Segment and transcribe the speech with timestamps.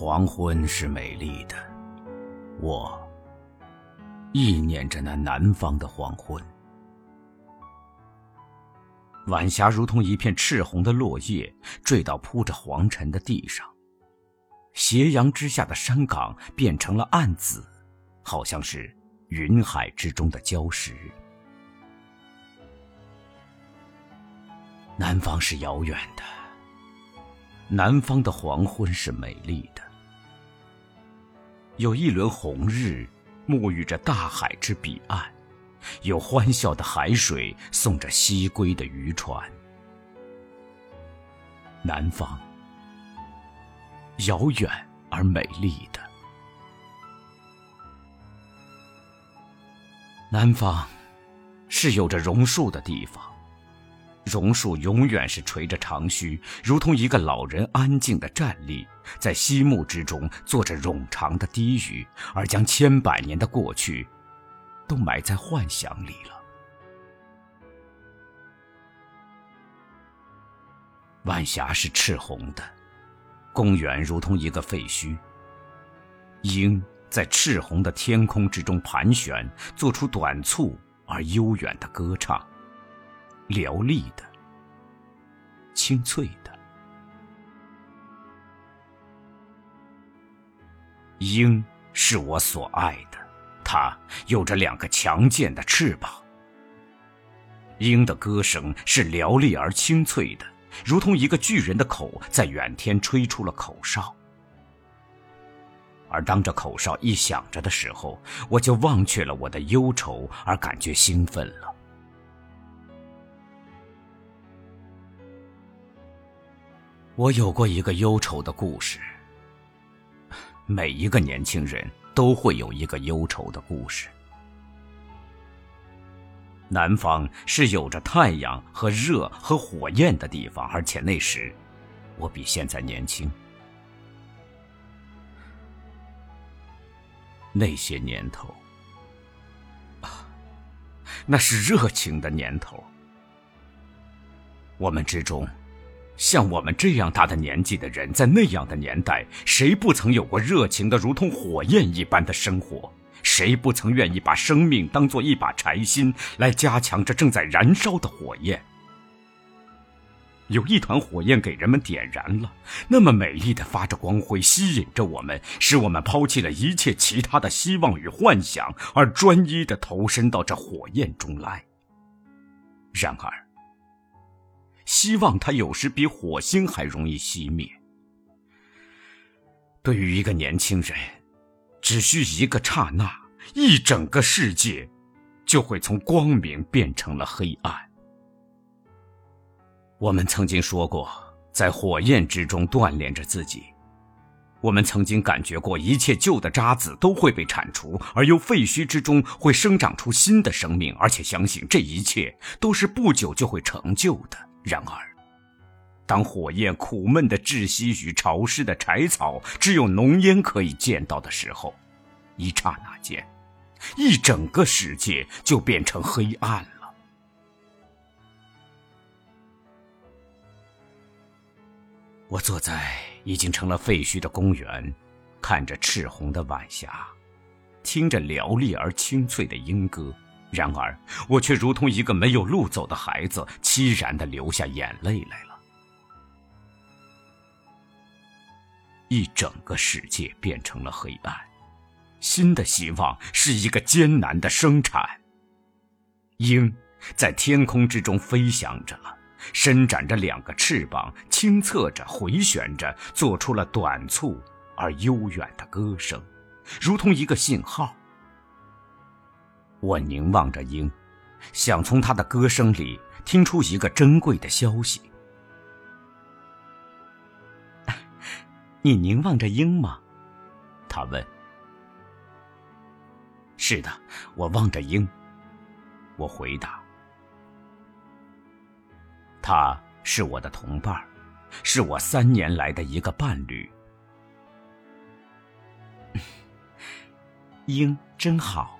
[0.00, 1.56] 黄昏是美丽的，
[2.60, 2.96] 我
[4.32, 6.40] 忆念着那南方的黄昏。
[9.28, 11.54] 晚霞如同一片赤红的落叶，
[11.84, 13.66] 坠到铺着黄尘的地上。
[14.74, 17.64] 斜阳之下的山岗变成了暗紫，
[18.22, 18.94] 好像是
[19.28, 20.94] 云海之中的礁石。
[24.96, 26.22] 南方是遥远的，
[27.68, 29.82] 南方的黄昏是美丽的。
[31.76, 33.08] 有一轮红日，
[33.46, 35.20] 沐浴着大海之彼岸；
[36.02, 39.42] 有欢笑的海水送着西归的渔船。
[41.82, 42.38] 南方，
[44.26, 44.70] 遥远
[45.10, 46.00] 而美丽的。
[50.30, 50.86] 南方，
[51.68, 53.22] 是有着榕树的地方。
[54.24, 58.86] 榕树永远是垂着长须，如同一个老人安静的站立
[59.18, 64.06] 在溪木之中，做着冗长的低语，而将千百年的过去
[64.88, 66.34] 都埋在幻想里了。
[71.24, 72.62] 晚霞是赤红的，
[73.52, 75.16] 公园如同一个废墟。
[76.42, 82.42] 鹰在赤红的天空之中盘旋，做出短促而悠远的歌唱。
[83.48, 84.24] 嘹丽的，
[85.74, 86.58] 清脆的。
[91.18, 93.18] 鹰是我所爱的，
[93.70, 93.94] 它
[94.28, 96.10] 有着两个强健的翅膀。
[97.76, 100.46] 鹰的歌声是嘹丽而清脆的，
[100.86, 104.14] 如同一个巨人的口在远天吹出了口哨。
[106.08, 108.18] 而当这口哨一响着的时候，
[108.48, 111.70] 我就忘却了我的忧愁，而感觉兴奋了。
[117.16, 118.98] 我有过一个忧愁的故事。
[120.64, 121.86] 每一个年轻人
[122.18, 124.08] 都会有一个忧愁的故事。
[126.68, 131.54] 南方是有着太阳和热和火焰的地方，而且那时
[132.16, 133.30] 我比现在年轻。
[137.52, 138.52] 那些年头，
[141.24, 142.82] 那是热情的年头。
[144.76, 145.48] 我们之中。
[146.18, 152.92] 像我们这样大的年纪的人，在那样的年代，谁不曾有过热情的如同火焰一般的生活？
[153.22, 158.60] 谁不曾愿意把生命当做一把柴薪，来加强这正在燃烧的火焰？
[160.48, 162.52] 有一团火焰给人们点燃了，
[162.88, 171.62] 那么美丽的发着光辉，吸引着我们，使我们抛弃了一切其他的希望与幻想，而专一的投身到这火焰中来。
[172.92, 173.47] 然而。
[174.98, 177.70] 希望它有时比火星还容易熄灭。
[179.80, 180.98] 对于一个年轻人，
[181.80, 183.08] 只需一个刹那，
[183.54, 184.90] 一整个世界
[185.46, 187.72] 就会从光明变成了黑暗。
[190.00, 191.08] 我们曾经说过，
[191.52, 193.60] 在火焰之中锻炼着自己；
[194.60, 204.47] 我们曾经感觉过，一切旧的渣子都会被铲除，而由废墟之中会生长出新的生命，而且相信这一切都是不久就会成就的。
[204.62, 205.16] 然而，
[206.06, 211.74] 当火焰苦闷的窒息于潮湿的柴草，只有浓烟可以见到的时候，
[212.36, 213.26] 一刹那间，
[213.96, 216.94] 一整个世界就变成黑暗了。
[222.28, 222.94] 我坐在
[223.24, 224.94] 已经成了废墟的公园，
[225.40, 227.06] 看着赤红的晚霞，
[227.82, 230.14] 听着嘹丽而清脆的莺歌。
[230.50, 230.98] 然而，
[231.28, 235.58] 我却如同一个没有路走的孩子，凄然的流下眼泪来了。
[239.08, 241.34] 一整个世界变成了黑暗，
[242.20, 245.08] 新的希望是一个艰难的生产。
[246.38, 246.74] 鹰
[247.14, 249.16] 在天空之中飞翔着了，
[249.52, 254.38] 伸展着两个翅膀，清侧着，回旋着，做出了短促
[254.76, 256.22] 而悠远的歌声，
[256.80, 257.94] 如同一个信号。
[259.80, 260.90] 我凝望着鹰，
[261.52, 265.00] 想从它的歌声里听出一个珍贵的消息。
[268.82, 270.00] 你凝望着鹰吗？
[270.88, 271.24] 他问。
[273.56, 273.90] 是的，
[274.34, 275.06] 我望着鹰。
[276.16, 276.80] 我回答。
[279.42, 281.02] 他是我的同伴，
[281.62, 283.70] 是我三年来的一个伴侣。
[287.66, 288.77] 鹰真好，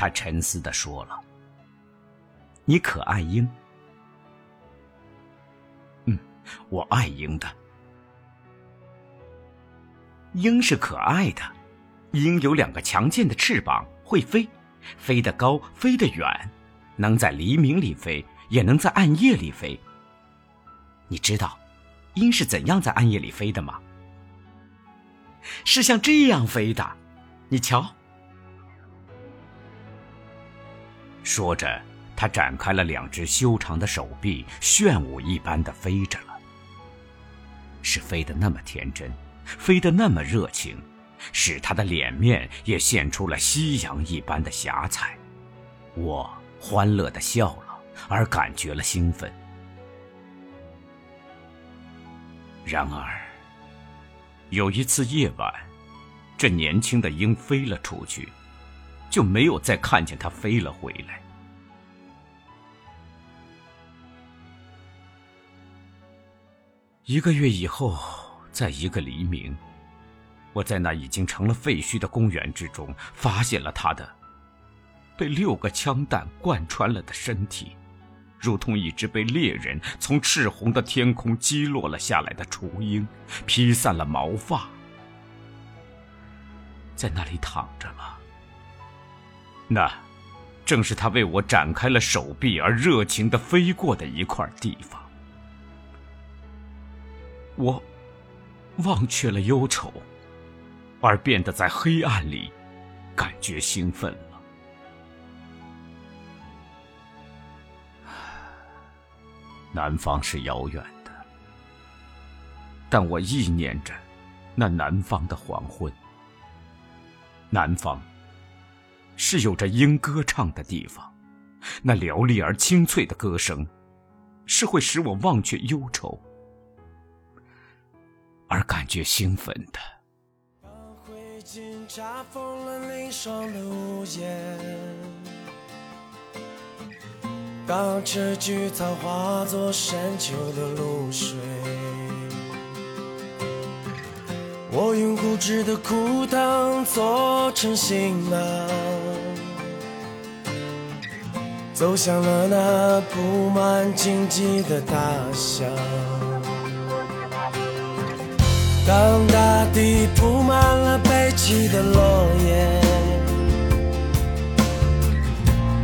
[0.00, 1.20] 他沉思的说了
[2.64, 3.46] ：“你可爱鹰
[6.06, 6.18] ？”“嗯，
[6.70, 7.46] 我爱鹰的。
[10.32, 11.42] 鹰是可爱的，
[12.12, 14.48] 鹰有两个强健的翅膀，会飞，
[14.96, 16.50] 飞得高，飞得远，
[16.96, 19.78] 能在黎明里飞，也能在暗夜里飞。
[21.08, 21.58] 你知道，
[22.14, 23.78] 鹰是怎样在暗夜里飞的吗？
[25.66, 26.90] 是像这样飞的。”
[27.52, 27.94] 你瞧，
[31.22, 31.80] 说着，
[32.16, 36.38] 他展开了两只修长的手臂，炫舞一般的飞着了。
[37.82, 39.12] 是飞得那么天真，
[39.44, 40.76] 飞得那么热情，
[41.32, 45.16] 使他的脸面也现出了夕阳一般的霞彩。
[45.94, 46.30] 我
[46.60, 47.78] 欢乐的笑了，
[48.08, 49.32] 而感觉了兴奋。
[52.64, 53.20] 然而，
[54.50, 55.52] 有一次夜晚。
[56.38, 58.26] 这年轻的鹰飞了出去，
[59.10, 61.20] 就没有再看见它飞了回来。
[67.04, 67.98] 一个月以后，
[68.52, 69.56] 在一个黎明，
[70.52, 74.08] 我在那已经成了废墟的公园之中，发现了他的
[75.18, 77.76] 被六个枪弹贯穿了的身体，
[78.38, 83.04] 如同一只被猎人从赤红的天空击落了下来的雏鹰，
[83.44, 84.68] 披散了毛发。
[86.94, 88.19] 在那里躺着了。
[89.72, 89.88] 那，
[90.66, 95.00] 正是他为我展开了手臂而热情的飞过的一块地方。
[97.54, 97.80] 我
[98.78, 99.92] 忘却了忧愁，
[101.00, 102.52] 而变得在黑暗里
[103.14, 104.40] 感觉兴奋了。
[109.72, 111.12] 南方是遥远的，
[112.88, 113.94] 但我意念着
[114.56, 115.92] 那南方的黄昏。
[117.50, 118.02] 南方
[119.22, 121.14] 是有着莺歌唱的地方，
[121.82, 123.68] 那嘹丽而清脆的歌声，
[124.46, 126.18] 是会使我忘却忧愁，
[128.48, 129.78] 而感觉兴奋的。
[130.62, 130.72] 当
[131.04, 134.58] 灰烬查封了凌霜的屋檐，
[137.66, 141.36] 当这菊草化作深秋的露水。
[144.72, 148.38] 我用固执的枯藤做成行囊，
[151.74, 154.94] 走向了那布满荆棘的大
[155.32, 155.66] 乡。
[158.86, 162.80] 当大地铺满了悲泣的落叶，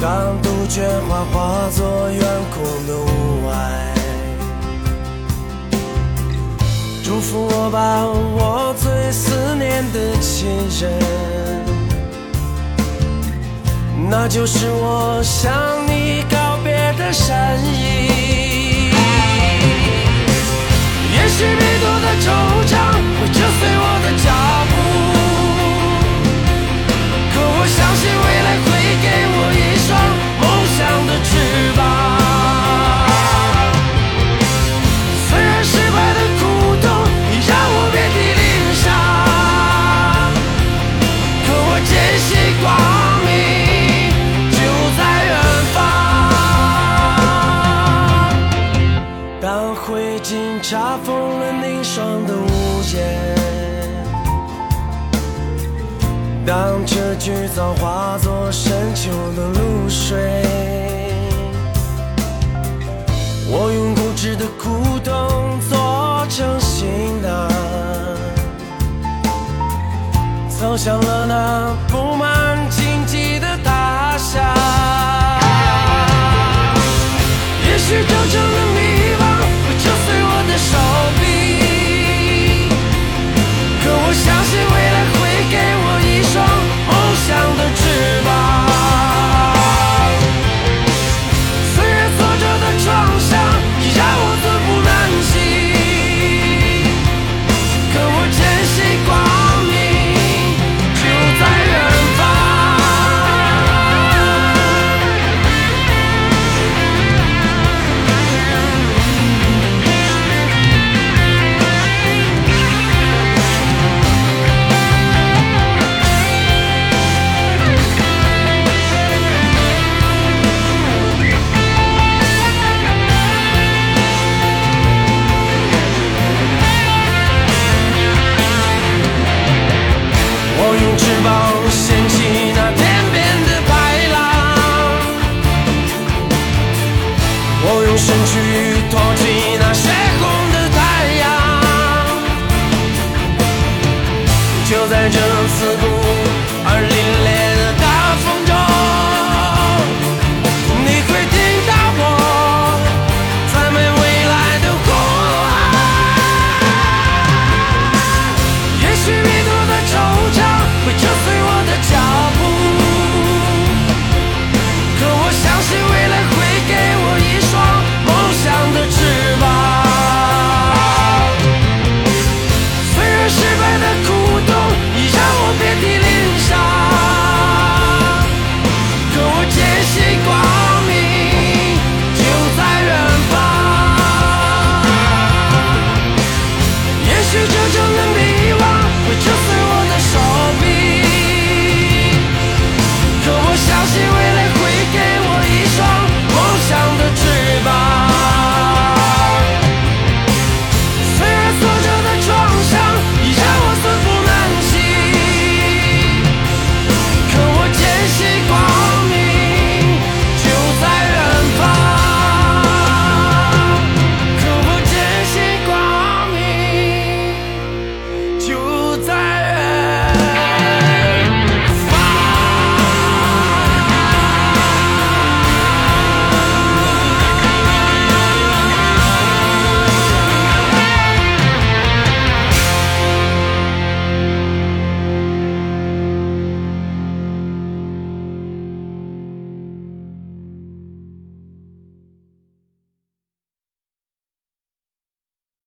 [0.00, 2.22] 当杜鹃花化作远
[2.54, 3.06] 空的雾
[3.48, 4.07] 霭。
[7.08, 10.46] 祝福我吧，我最思念的亲
[10.78, 10.92] 人，
[14.10, 15.50] 那就是我向
[15.88, 17.34] 你告别的身
[17.64, 18.27] 影。
[57.18, 60.16] 菊草化作深秋的露水，
[63.50, 67.48] 我用固执的古董做成行囊，
[70.48, 74.54] 走向了那布满荆棘的大厦。
[77.68, 78.04] 也许